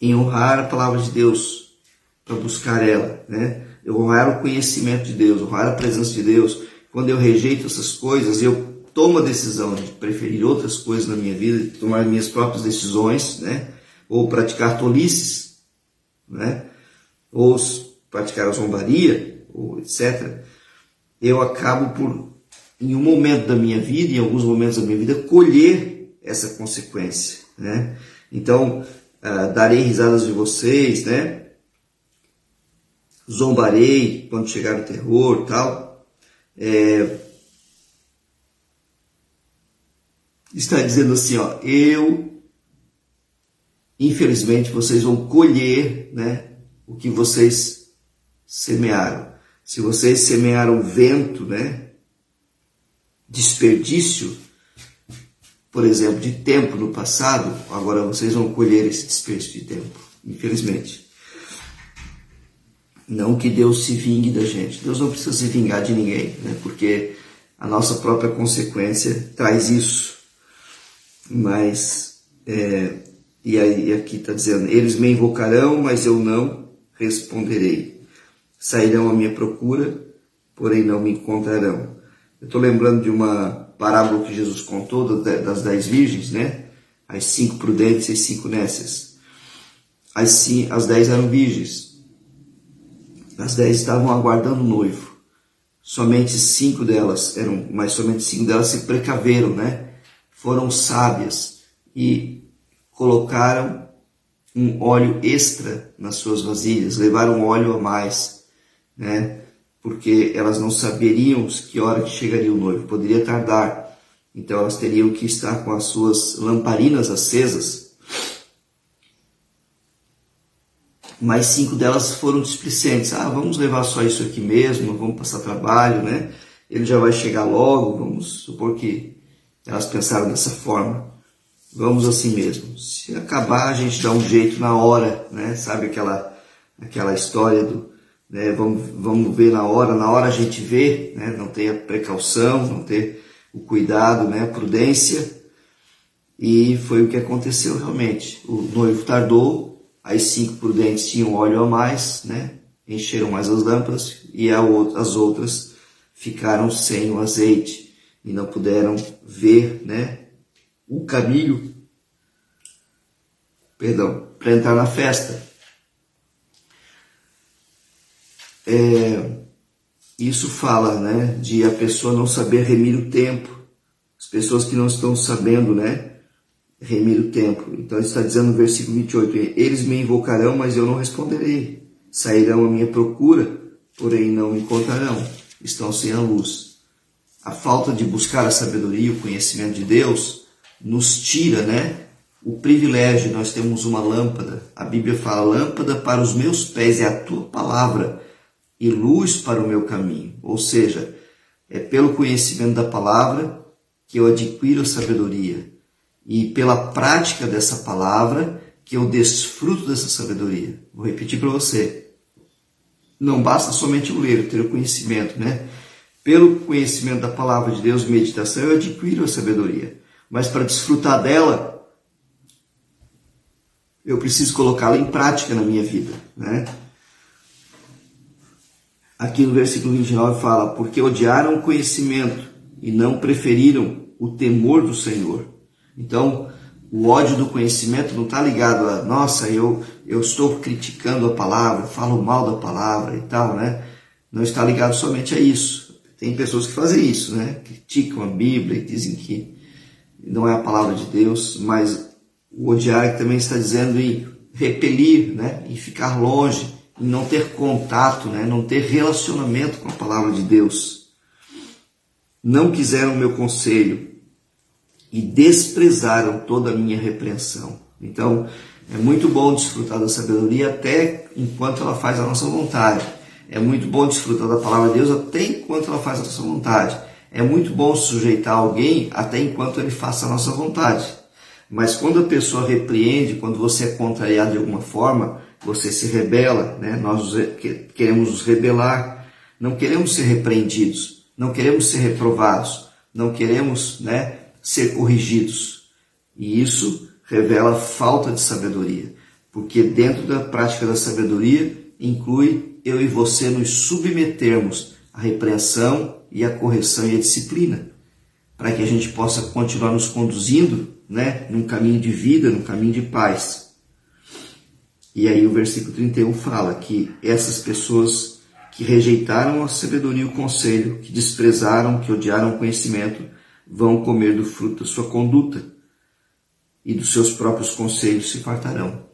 em 0.00 0.14
honrar 0.14 0.60
a 0.60 0.68
palavra 0.68 1.02
de 1.02 1.10
Deus, 1.10 1.76
para 2.24 2.36
buscar 2.36 2.86
ela, 2.86 3.24
né? 3.28 3.66
Eu 3.84 4.00
honrar 4.00 4.38
o 4.38 4.42
conhecimento 4.42 5.04
de 5.04 5.12
Deus, 5.12 5.40
honrar 5.42 5.68
a 5.68 5.76
presença 5.76 6.12
de 6.12 6.22
Deus. 6.22 6.62
Quando 6.90 7.08
eu 7.08 7.16
rejeito 7.16 7.66
essas 7.66 7.92
coisas, 7.92 8.42
eu 8.42 8.75
tomo 8.96 9.18
a 9.18 9.22
decisão 9.22 9.74
de 9.74 9.82
preferir 9.82 10.42
outras 10.42 10.78
coisas 10.78 11.06
na 11.06 11.16
minha 11.16 11.34
vida, 11.34 11.64
de 11.64 11.78
tomar 11.78 12.06
minhas 12.06 12.30
próprias 12.30 12.62
decisões, 12.62 13.40
né? 13.40 13.68
Ou 14.08 14.26
praticar 14.26 14.78
tolices, 14.78 15.58
né? 16.26 16.64
Ou 17.30 17.58
praticar 18.10 18.48
a 18.48 18.52
zombaria, 18.52 19.44
ou 19.52 19.78
etc., 19.78 20.38
eu 21.20 21.42
acabo 21.42 21.94
por, 21.94 22.32
em 22.80 22.96
um 22.96 23.02
momento 23.02 23.46
da 23.46 23.54
minha 23.54 23.78
vida, 23.78 24.14
em 24.14 24.18
alguns 24.18 24.44
momentos 24.44 24.78
da 24.78 24.82
minha 24.86 24.98
vida, 24.98 25.14
colher 25.24 26.16
essa 26.22 26.54
consequência. 26.54 27.40
Né? 27.58 27.98
Então, 28.32 28.80
uh, 28.80 29.52
darei 29.52 29.80
risadas 29.80 30.24
de 30.24 30.32
vocês, 30.32 31.04
né? 31.04 31.48
Zombarei 33.30 34.26
quando 34.30 34.48
chegar 34.48 34.80
o 34.80 34.84
terror, 34.84 35.44
tal. 35.44 36.06
É, 36.56 37.25
está 40.58 40.80
dizendo 40.80 41.12
assim, 41.12 41.36
ó, 41.36 41.58
eu, 41.62 42.42
infelizmente, 44.00 44.70
vocês 44.70 45.02
vão 45.02 45.26
colher, 45.26 46.10
né, 46.14 46.52
o 46.86 46.96
que 46.96 47.10
vocês 47.10 47.90
semearam. 48.46 49.34
Se 49.62 49.80
vocês 49.80 50.20
semearam 50.20 50.82
vento, 50.82 51.44
né, 51.44 51.90
desperdício, 53.28 54.36
por 55.70 55.84
exemplo, 55.84 56.20
de 56.20 56.32
tempo 56.32 56.76
no 56.76 56.90
passado, 56.90 57.54
agora 57.70 58.06
vocês 58.06 58.32
vão 58.32 58.52
colher 58.52 58.86
esse 58.86 59.06
desperdício 59.06 59.60
de 59.60 59.66
tempo, 59.66 60.00
infelizmente. 60.24 61.06
Não 63.06 63.36
que 63.36 63.50
Deus 63.50 63.84
se 63.84 63.94
vingue 63.94 64.30
da 64.30 64.44
gente. 64.44 64.82
Deus 64.82 64.98
não 64.98 65.10
precisa 65.10 65.32
se 65.32 65.46
vingar 65.46 65.82
de 65.82 65.92
ninguém, 65.92 66.30
né? 66.42 66.56
porque 66.62 67.14
a 67.58 67.68
nossa 67.68 67.96
própria 67.96 68.30
consequência 68.30 69.32
traz 69.36 69.68
isso. 69.68 70.15
Mas, 71.30 72.22
é, 72.46 72.94
e 73.44 73.58
aí 73.58 73.92
aqui 73.92 74.16
está 74.16 74.32
dizendo: 74.32 74.68
eles 74.68 74.96
me 74.96 75.10
invocarão, 75.10 75.82
mas 75.82 76.06
eu 76.06 76.18
não 76.18 76.68
responderei. 76.98 78.02
Sairão 78.58 79.10
à 79.10 79.12
minha 79.12 79.32
procura, 79.34 79.96
porém 80.54 80.82
não 80.82 81.00
me 81.00 81.12
encontrarão. 81.12 81.96
Eu 82.40 82.46
estou 82.46 82.60
lembrando 82.60 83.02
de 83.02 83.10
uma 83.10 83.66
parábola 83.78 84.24
que 84.24 84.34
Jesus 84.34 84.62
contou 84.62 85.22
das 85.22 85.62
dez 85.62 85.86
virgens, 85.86 86.30
né? 86.32 86.66
As 87.08 87.24
cinco 87.24 87.56
prudentes 87.56 88.08
e 88.08 88.12
as 88.12 88.20
cinco 88.20 88.48
nécias. 88.48 89.16
As, 90.14 90.48
as 90.70 90.86
dez 90.86 91.08
eram 91.08 91.28
virgens. 91.28 92.02
As 93.38 93.54
dez 93.54 93.80
estavam 93.80 94.10
aguardando 94.10 94.62
o 94.62 94.66
noivo. 94.66 95.16
Somente 95.82 96.32
cinco 96.32 96.84
delas 96.84 97.36
eram, 97.36 97.68
mas 97.70 97.92
somente 97.92 98.22
cinco 98.22 98.44
delas 98.44 98.68
se 98.68 98.80
precaveram, 98.80 99.50
né? 99.50 99.85
Foram 100.36 100.70
sábias 100.70 101.62
e 101.94 102.44
colocaram 102.90 103.88
um 104.54 104.82
óleo 104.82 105.18
extra 105.22 105.94
nas 105.98 106.16
suas 106.16 106.42
vasilhas, 106.42 106.98
levaram 106.98 107.46
óleo 107.46 107.74
a 107.74 107.80
mais, 107.80 108.44
né? 108.94 109.40
porque 109.82 110.32
elas 110.34 110.60
não 110.60 110.70
saberiam 110.70 111.46
que 111.46 111.80
hora 111.80 112.02
que 112.02 112.10
chegaria 112.10 112.52
o 112.52 112.56
noivo, 112.56 112.86
poderia 112.86 113.24
tardar. 113.24 113.98
Então 114.34 114.58
elas 114.58 114.76
teriam 114.76 115.10
que 115.10 115.24
estar 115.24 115.64
com 115.64 115.72
as 115.72 115.84
suas 115.84 116.36
lamparinas 116.38 117.08
acesas. 117.08 117.96
Mas 121.18 121.46
cinco 121.46 121.76
delas 121.76 122.16
foram 122.16 122.42
displicentes. 122.42 123.14
Ah, 123.14 123.30
vamos 123.30 123.56
levar 123.56 123.84
só 123.84 124.02
isso 124.02 124.22
aqui 124.22 124.40
mesmo, 124.40 124.98
vamos 124.98 125.16
passar 125.16 125.38
trabalho, 125.38 126.02
né? 126.02 126.30
Ele 126.68 126.84
já 126.84 126.98
vai 126.98 127.12
chegar 127.12 127.44
logo, 127.44 127.96
vamos 127.96 128.40
supor 128.40 128.74
que 128.74 129.15
elas 129.66 129.86
pensaram 129.86 130.28
dessa 130.28 130.50
forma. 130.50 131.12
Vamos 131.72 132.08
assim 132.08 132.34
mesmo. 132.34 132.78
Se 132.78 133.14
acabar, 133.16 133.68
a 133.68 133.74
gente 133.74 134.02
dá 134.02 134.10
um 134.10 134.20
jeito 134.20 134.60
na 134.60 134.76
hora, 134.76 135.26
né? 135.30 135.54
Sabe 135.56 135.86
aquela, 135.86 136.34
aquela 136.80 137.12
história 137.12 137.64
do 137.64 137.90
né? 138.28 138.52
vamos, 138.52 138.82
vamos 138.94 139.36
ver 139.36 139.52
na 139.52 139.66
hora, 139.66 139.94
na 139.94 140.10
hora 140.10 140.26
a 140.26 140.30
gente 140.30 140.60
vê, 140.60 141.12
né? 141.16 141.34
não 141.36 141.48
ter 141.48 141.70
a 141.70 141.74
precaução, 141.74 142.66
não 142.66 142.82
ter 142.82 143.24
o 143.52 143.60
cuidado, 143.60 144.28
né? 144.28 144.42
a 144.42 144.46
prudência. 144.46 145.36
E 146.38 146.76
foi 146.76 147.02
o 147.02 147.08
que 147.08 147.16
aconteceu 147.16 147.78
realmente. 147.78 148.42
O 148.46 148.62
noivo 148.62 149.04
tardou, 149.04 149.90
as 150.02 150.22
cinco 150.22 150.54
prudentes 150.54 151.08
tinham 151.08 151.34
óleo 151.34 151.62
a 151.62 151.66
mais, 151.66 152.22
né? 152.24 152.54
encheram 152.86 153.30
mais 153.30 153.48
as 153.48 153.62
lâmpadas, 153.62 154.18
e 154.32 154.48
as 154.50 155.16
outras 155.16 155.74
ficaram 156.14 156.70
sem 156.70 157.10
o 157.10 157.18
azeite 157.18 157.85
e 158.26 158.32
não 158.32 158.46
puderam 158.46 158.96
ver 159.24 159.82
né? 159.86 160.26
o 160.86 161.06
caminho 161.06 161.76
perdão, 163.78 164.28
para 164.38 164.52
entrar 164.52 164.74
na 164.74 164.86
festa. 164.86 165.42
É, 168.66 169.38
isso 170.18 170.48
fala 170.48 171.00
né, 171.00 171.38
de 171.40 171.64
a 171.64 171.70
pessoa 171.70 172.12
não 172.12 172.26
saber 172.26 172.64
remir 172.64 172.96
o 172.96 173.10
tempo, 173.10 173.48
as 174.18 174.26
pessoas 174.26 174.64
que 174.64 174.74
não 174.74 174.86
estão 174.86 175.14
sabendo 175.14 175.74
né, 175.74 176.16
remir 176.80 177.20
o 177.20 177.30
tempo. 177.30 177.72
Então 177.78 177.98
está 177.98 178.22
dizendo 178.22 178.48
no 178.48 178.56
versículo 178.56 178.96
28, 178.96 179.54
eles 179.56 179.82
me 179.82 180.00
invocarão, 180.00 180.56
mas 180.56 180.76
eu 180.76 180.86
não 180.86 180.94
responderei. 180.94 181.86
Sairão 182.10 182.64
à 182.64 182.70
minha 182.70 182.86
procura, 182.86 183.60
porém 183.96 184.30
não 184.30 184.52
me 184.52 184.60
encontrarão. 184.60 185.24
Estão 185.62 185.92
sem 185.92 186.12
a 186.12 186.20
luz. 186.20 186.65
A 187.46 187.52
falta 187.52 187.92
de 187.92 188.02
buscar 188.02 188.44
a 188.44 188.50
sabedoria, 188.50 189.12
o 189.12 189.20
conhecimento 189.20 189.74
de 189.74 189.84
Deus, 189.84 190.46
nos 190.80 191.20
tira, 191.20 191.62
né? 191.62 192.06
O 192.42 192.58
privilégio, 192.58 193.30
nós 193.30 193.52
temos 193.52 193.84
uma 193.84 194.00
lâmpada. 194.00 194.64
A 194.74 194.84
Bíblia 194.84 195.16
fala: 195.16 195.56
lâmpada 195.56 195.94
para 195.94 196.20
os 196.20 196.34
meus 196.34 196.64
pés 196.64 197.00
é 197.00 197.04
a 197.04 197.20
tua 197.20 197.44
palavra 197.44 198.20
e 198.80 198.90
luz 198.90 199.36
para 199.36 199.62
o 199.62 199.68
meu 199.68 199.84
caminho. 199.84 200.34
Ou 200.42 200.58
seja, 200.58 201.14
é 201.70 201.78
pelo 201.78 202.14
conhecimento 202.14 202.74
da 202.74 202.82
palavra 202.82 203.64
que 204.08 204.18
eu 204.18 204.26
adquiro 204.26 204.82
a 204.82 204.84
sabedoria 204.84 205.72
e 206.26 206.46
pela 206.46 206.88
prática 206.88 207.46
dessa 207.46 207.84
palavra 207.84 208.60
que 208.84 208.96
eu 208.96 209.08
desfruto 209.08 209.86
dessa 209.86 210.08
sabedoria. 210.08 210.80
Vou 210.92 211.06
repetir 211.06 211.38
para 211.38 211.50
você. 211.50 212.08
Não 213.20 213.40
basta 213.40 213.70
somente 213.70 214.10
o 214.10 214.18
ler, 214.18 214.48
ter 214.48 214.60
o 214.60 214.68
conhecimento, 214.68 215.38
né? 215.38 215.68
Pelo 216.26 216.56
conhecimento 216.56 217.20
da 217.20 217.28
palavra 217.28 217.72
de 217.72 217.80
Deus, 217.80 218.04
meditação, 218.04 218.64
eu 218.64 218.74
adquiro 218.74 219.22
a 219.22 219.28
sabedoria. 219.28 220.02
Mas 220.28 220.48
para 220.48 220.64
desfrutar 220.64 221.22
dela, 221.22 221.88
eu 224.04 224.18
preciso 224.18 224.52
colocá-la 224.52 224.96
em 224.96 225.04
prática 225.04 225.54
na 225.54 225.62
minha 225.62 225.84
vida, 225.84 226.12
né? 226.36 226.64
Aqui 229.16 229.46
no 229.46 229.54
versículo 229.54 229.96
29 229.96 230.40
fala: 230.40 230.74
Porque 230.74 231.00
odiaram 231.00 231.60
o 231.60 231.62
conhecimento 231.62 232.42
e 232.82 232.90
não 232.90 233.20
preferiram 233.20 234.08
o 234.18 234.30
temor 234.30 234.82
do 234.82 234.96
Senhor. 234.96 235.46
Então, 235.96 236.50
o 236.90 237.06
ódio 237.06 237.36
do 237.36 237.46
conhecimento 237.46 238.14
não 238.14 238.24
está 238.24 238.42
ligado 238.42 238.88
a, 238.88 239.02
nossa, 239.04 239.48
eu, 239.48 239.84
eu 240.04 240.20
estou 240.20 240.58
criticando 240.58 241.26
a 241.26 241.34
palavra, 241.34 241.86
falo 241.86 242.20
mal 242.20 242.50
da 242.50 242.56
palavra 242.58 243.16
e 243.16 243.20
tal, 243.20 243.54
né? 243.54 243.84
Não 244.32 244.42
está 244.42 244.64
ligado 244.64 244.92
somente 244.92 245.32
a 245.32 245.38
isso. 245.38 245.85
Tem 246.18 246.34
pessoas 246.34 246.66
que 246.66 246.72
fazem 246.72 247.08
isso, 247.08 247.34
né? 247.34 247.60
Criticam 247.64 248.22
a 248.22 248.26
Bíblia 248.26 248.80
e 248.80 248.84
dizem 248.84 249.16
que 249.16 249.56
não 250.22 250.48
é 250.48 250.54
a 250.54 250.62
palavra 250.62 250.94
de 250.94 251.04
Deus, 251.06 251.58
mas 251.60 252.16
o 252.50 252.70
odiar 252.70 253.18
também 253.18 253.36
está 253.36 253.56
dizendo 253.56 254.00
em 254.00 254.26
repelir, 254.52 255.34
né? 255.34 255.64
Em 255.68 255.76
ficar 255.76 256.18
longe, 256.20 256.74
em 257.00 257.06
não 257.06 257.24
ter 257.26 257.50
contato, 257.52 258.28
né? 258.28 258.44
não 258.44 258.62
ter 258.62 258.80
relacionamento 258.80 259.78
com 259.78 259.88
a 259.88 259.92
palavra 259.92 260.32
de 260.32 260.42
Deus. 260.42 261.08
Não 262.42 262.70
quiseram 262.70 263.14
o 263.14 263.16
meu 263.16 263.36
conselho 263.36 264.08
e 265.12 265.20
desprezaram 265.20 266.40
toda 266.40 266.70
a 266.70 266.76
minha 266.76 266.98
repreensão. 266.98 267.80
Então, 268.00 268.48
é 268.92 268.96
muito 268.96 269.28
bom 269.28 269.54
desfrutar 269.54 269.98
da 269.98 270.08
sabedoria 270.08 270.68
até 270.70 271.26
enquanto 271.36 271.82
ela 271.82 271.94
faz 271.94 272.18
a 272.18 272.26
nossa 272.26 272.46
vontade. 272.46 273.04
É 273.48 273.58
muito 273.58 273.86
bom 273.86 274.06
desfrutar 274.08 274.48
da 274.48 274.56
palavra 274.56 274.88
de 274.88 274.98
Deus 274.98 275.10
até 275.10 275.42
enquanto 275.42 275.88
ela 275.88 275.98
faz 275.98 276.20
a 276.20 276.24
nossa 276.24 276.42
vontade. 276.42 276.98
É 277.30 277.42
muito 277.42 277.70
bom 277.70 277.94
sujeitar 277.94 278.56
alguém 278.56 279.08
até 279.12 279.38
enquanto 279.38 279.80
ele 279.80 279.90
faça 279.90 280.26
a 280.26 280.28
nossa 280.28 280.50
vontade. 280.50 281.06
Mas 281.70 281.96
quando 281.96 282.20
a 282.20 282.24
pessoa 282.24 282.66
repreende, 282.66 283.34
quando 283.34 283.58
você 283.58 283.84
é 283.84 283.94
contrariado 283.96 284.52
de 284.52 284.58
alguma 284.58 284.80
forma, 284.80 285.40
você 285.64 285.90
se 285.90 286.06
rebela, 286.06 286.78
né? 286.80 286.96
nós 286.96 287.32
queremos 287.94 288.30
nos 288.30 288.42
rebelar, 288.42 289.26
não 289.58 289.76
queremos 289.76 290.14
ser 290.14 290.22
repreendidos, 290.22 291.26
não 291.36 291.52
queremos 291.52 291.88
ser 291.88 291.98
reprovados, 291.98 292.88
não 293.12 293.32
queremos 293.32 294.00
né, 294.00 294.38
ser 294.62 294.94
corrigidos. 294.94 295.88
E 296.36 296.60
isso 296.60 297.08
revela 297.24 297.74
falta 297.74 298.30
de 298.30 298.40
sabedoria, 298.40 299.14
porque 299.50 299.82
dentro 299.82 300.22
da 300.22 300.40
prática 300.40 300.86
da 300.86 300.94
sabedoria 300.94 301.76
inclui 301.98 302.75
eu 302.86 303.02
e 303.02 303.08
você 303.08 303.50
nos 303.50 303.68
submetermos 303.68 304.94
à 305.12 305.20
repreensão 305.20 306.22
e 306.30 306.44
à 306.44 306.50
correção 306.50 307.04
e 307.08 307.16
à 307.16 307.18
disciplina, 307.18 307.90
para 308.56 308.70
que 308.70 308.80
a 308.80 308.86
gente 308.86 309.08
possa 309.08 309.50
continuar 309.50 309.90
nos 309.90 310.06
conduzindo 310.06 310.94
né, 311.08 311.48
num 311.50 311.66
caminho 311.66 312.00
de 312.00 312.12
vida, 312.12 312.48
num 312.48 312.62
caminho 312.62 312.92
de 312.92 313.02
paz. 313.02 313.74
E 315.12 315.26
aí 315.26 315.44
o 315.44 315.52
versículo 315.52 315.94
31 315.94 316.32
fala 316.32 316.76
que 316.76 317.10
essas 317.24 317.58
pessoas 317.58 318.38
que 318.70 318.84
rejeitaram 318.84 319.64
a 319.64 319.68
sabedoria 319.68 320.22
e 320.22 320.26
o 320.26 320.32
conselho, 320.32 321.00
que 321.00 321.10
desprezaram, 321.10 322.00
que 322.00 322.12
odiaram 322.12 322.54
o 322.54 322.58
conhecimento, 322.58 323.20
vão 323.66 324.04
comer 324.04 324.36
do 324.36 324.44
fruto 324.44 324.84
da 324.84 324.88
sua 324.88 325.10
conduta. 325.10 325.74
e 326.84 326.94
dos 326.94 327.12
seus 327.12 327.32
próprios 327.32 327.70
conselhos 327.70 328.30
se 328.30 328.38
fartarão. 328.38 329.05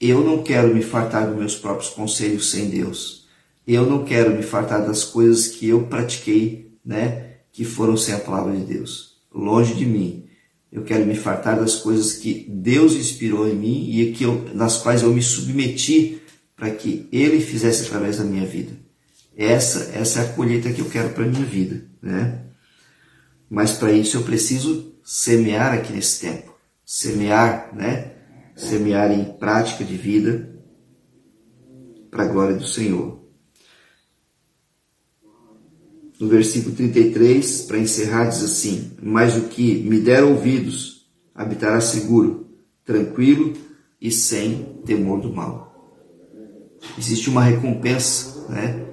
Eu 0.00 0.22
não 0.22 0.42
quero 0.42 0.74
me 0.74 0.82
fartar 0.82 1.26
dos 1.26 1.36
meus 1.36 1.56
próprios 1.56 1.90
conselhos 1.90 2.50
sem 2.50 2.68
Deus. 2.68 3.26
Eu 3.66 3.86
não 3.86 4.04
quero 4.04 4.34
me 4.34 4.42
fartar 4.42 4.86
das 4.86 5.04
coisas 5.04 5.48
que 5.48 5.68
eu 5.68 5.84
pratiquei, 5.86 6.72
né, 6.84 7.36
que 7.50 7.64
foram 7.64 7.96
sem 7.96 8.14
a 8.14 8.18
palavra 8.18 8.54
de 8.54 8.64
Deus. 8.64 9.16
Longe 9.34 9.74
de 9.74 9.86
mim. 9.86 10.26
Eu 10.70 10.82
quero 10.82 11.06
me 11.06 11.14
fartar 11.14 11.58
das 11.58 11.76
coisas 11.76 12.14
que 12.14 12.46
Deus 12.48 12.94
inspirou 12.94 13.48
em 13.48 13.54
mim 13.54 13.90
e 13.90 14.12
que 14.12 14.24
eu, 14.24 14.50
nas 14.54 14.76
quais 14.78 15.02
eu 15.02 15.12
me 15.12 15.22
submeti 15.22 16.20
para 16.54 16.70
que 16.70 17.08
Ele 17.10 17.40
fizesse 17.40 17.86
através 17.86 18.18
da 18.18 18.24
minha 18.24 18.46
vida. 18.46 18.72
Essa, 19.36 19.90
essa 19.94 20.20
é 20.20 20.22
a 20.24 20.32
colheita 20.32 20.72
que 20.72 20.80
eu 20.80 20.88
quero 20.88 21.10
para 21.10 21.26
minha 21.26 21.44
vida, 21.44 21.84
né? 22.00 22.42
Mas 23.48 23.72
para 23.72 23.92
isso 23.92 24.16
eu 24.16 24.22
preciso 24.22 24.94
semear 25.04 25.72
aqui 25.74 25.92
nesse 25.92 26.20
tempo. 26.20 26.54
Semear, 26.84 27.70
né? 27.74 28.15
Semear 28.56 29.12
em 29.12 29.24
prática 29.34 29.84
de 29.84 29.96
vida 29.96 30.58
para 32.10 32.24
a 32.24 32.26
glória 32.26 32.56
do 32.56 32.66
Senhor. 32.66 33.20
No 36.18 36.28
versículo 36.28 36.74
33, 36.74 37.62
para 37.62 37.78
encerrar, 37.78 38.24
diz 38.24 38.42
assim: 38.42 38.92
Mas 39.02 39.36
o 39.36 39.42
que 39.48 39.82
me 39.82 40.00
der 40.00 40.24
ouvidos 40.24 41.06
habitará 41.34 41.78
seguro, 41.80 42.48
tranquilo 42.82 43.52
e 44.00 44.10
sem 44.10 44.80
temor 44.86 45.20
do 45.20 45.30
mal. 45.30 45.66
Existe 46.96 47.28
uma 47.28 47.42
recompensa, 47.42 48.46
né? 48.48 48.86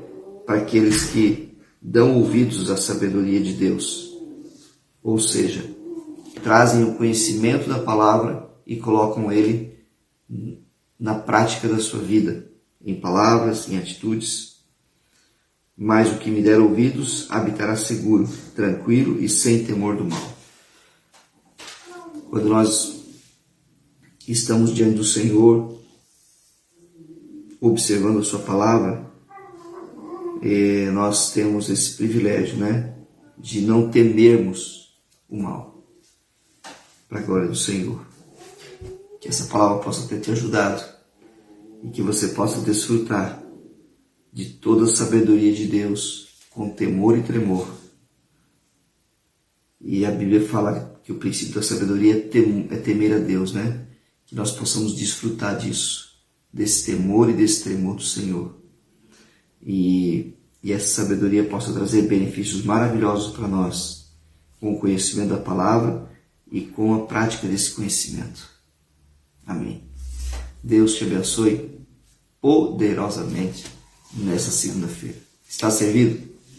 Para 0.46 0.58
aqueles 0.58 1.06
que 1.06 1.58
dão 1.82 2.18
ouvidos 2.18 2.70
à 2.70 2.76
sabedoria 2.76 3.40
de 3.40 3.54
Deus. 3.54 4.12
Ou 5.02 5.18
seja, 5.18 5.64
trazem 6.44 6.84
o 6.84 6.96
conhecimento 6.96 7.70
da 7.70 7.80
palavra 7.80 8.50
e 8.66 8.78
colocam 8.78 9.32
ele 9.32 9.78
na 11.00 11.16
prática 11.16 11.68
da 11.68 11.80
sua 11.80 12.00
vida, 12.00 12.50
em 12.84 13.00
palavras, 13.00 13.70
em 13.70 13.78
atitudes. 13.78 14.64
Mas 15.76 16.12
o 16.12 16.20
que 16.20 16.30
me 16.30 16.42
der 16.42 16.60
ouvidos 16.60 17.28
habitará 17.30 17.76
seguro, 17.76 18.30
tranquilo 18.56 19.20
e 19.20 19.28
sem 19.28 19.66
temor 19.66 19.98
do 19.98 20.06
mal. 20.06 20.38
Quando 22.30 22.48
nós 22.48 23.04
estamos 24.28 24.74
diante 24.74 24.96
do 24.96 25.04
Senhor, 25.04 25.80
observando 27.60 28.20
a 28.20 28.24
Sua 28.24 28.40
palavra, 28.40 29.12
nós 30.94 31.32
temos 31.32 31.70
esse 31.70 31.96
privilégio, 31.96 32.58
né? 32.58 32.96
De 33.38 33.62
não 33.62 33.90
temermos 33.90 34.98
o 35.28 35.38
mal 35.38 35.84
para 37.10 37.20
a 37.20 37.24
glória 37.24 37.48
do 37.48 37.56
Senhor. 37.56 38.06
Que 39.24 39.30
essa 39.30 39.46
palavra 39.46 39.82
possa 39.82 40.06
ter 40.06 40.20
te 40.20 40.32
ajudado 40.32 40.84
e 41.82 41.88
que 41.92 42.02
você 42.02 42.28
possa 42.28 42.60
desfrutar 42.60 43.42
de 44.34 44.50
toda 44.56 44.84
a 44.84 44.94
sabedoria 44.94 45.54
de 45.54 45.66
Deus 45.66 46.28
com 46.50 46.70
temor 46.70 47.18
e 47.18 47.24
tremor. 47.24 47.66
E 49.80 50.06
a 50.06 50.12
Bíblia 50.12 50.46
fala 50.46 51.00
que 51.06 51.14
o 51.14 51.20
princípio 51.20 51.56
da 51.56 51.62
sabedoria 51.62 52.16
é, 52.18 52.74
é 52.74 52.78
temer 52.80 53.14
a 53.14 53.18
Deus, 53.18 53.54
né? 53.54 53.86
Que 54.26 54.36
nós 54.36 54.52
possamos 54.52 54.94
desfrutar 54.94 55.58
disso, 55.58 56.18
desse 56.52 56.92
temor 56.92 57.30
e 57.30 57.34
desse 57.34 57.64
tremor 57.64 57.96
do 57.96 58.04
Senhor. 58.04 58.54
E, 59.66 60.34
e 60.62 60.74
essa 60.74 61.02
sabedoria 61.02 61.46
possa 61.46 61.72
trazer 61.72 62.10
benefícios 62.10 62.66
maravilhosos 62.66 63.34
para 63.34 63.48
nós, 63.48 64.12
com 64.60 64.74
o 64.74 64.80
conhecimento 64.82 65.30
da 65.30 65.38
palavra 65.38 66.12
e 66.52 66.60
com 66.60 66.94
a 66.94 67.06
prática 67.06 67.48
desse 67.48 67.72
conhecimento. 67.72 68.52
Amém. 69.46 69.84
Deus 70.64 70.96
te 70.96 71.04
abençoe 71.04 71.80
poderosamente 72.42 73.66
nessa 74.14 74.52
segunda-feira. 74.52 75.18
Está 75.48 75.70
servido? 75.70 76.33